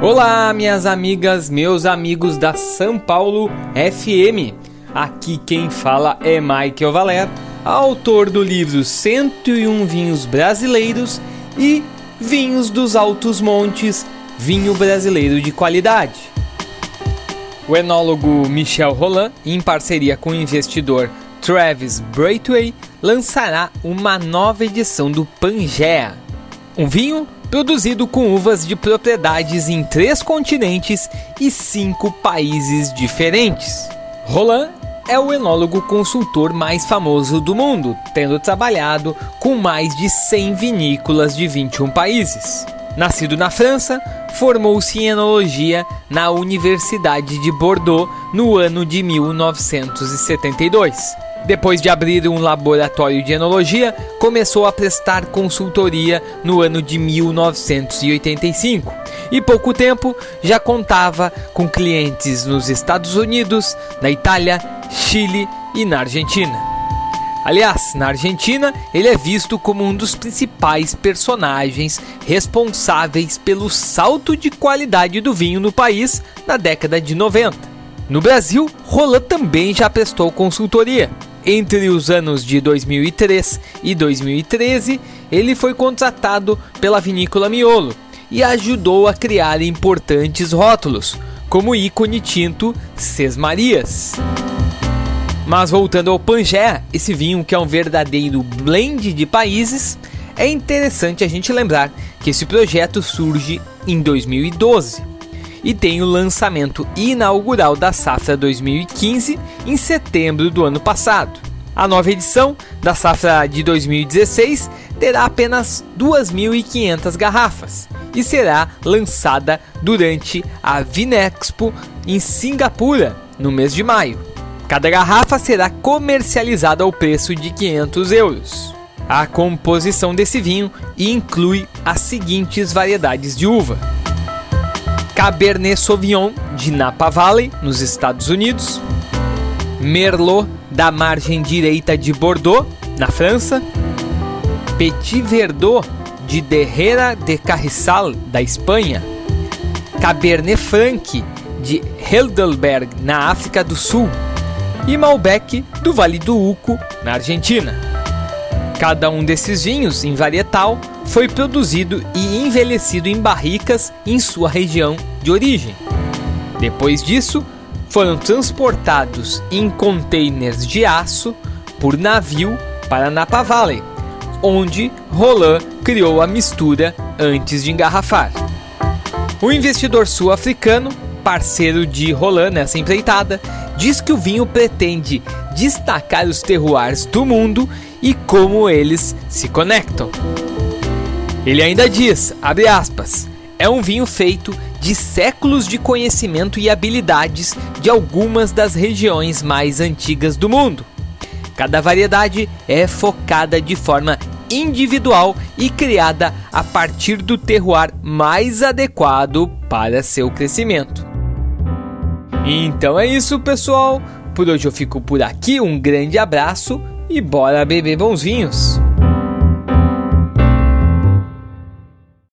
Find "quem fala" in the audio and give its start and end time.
5.44-6.16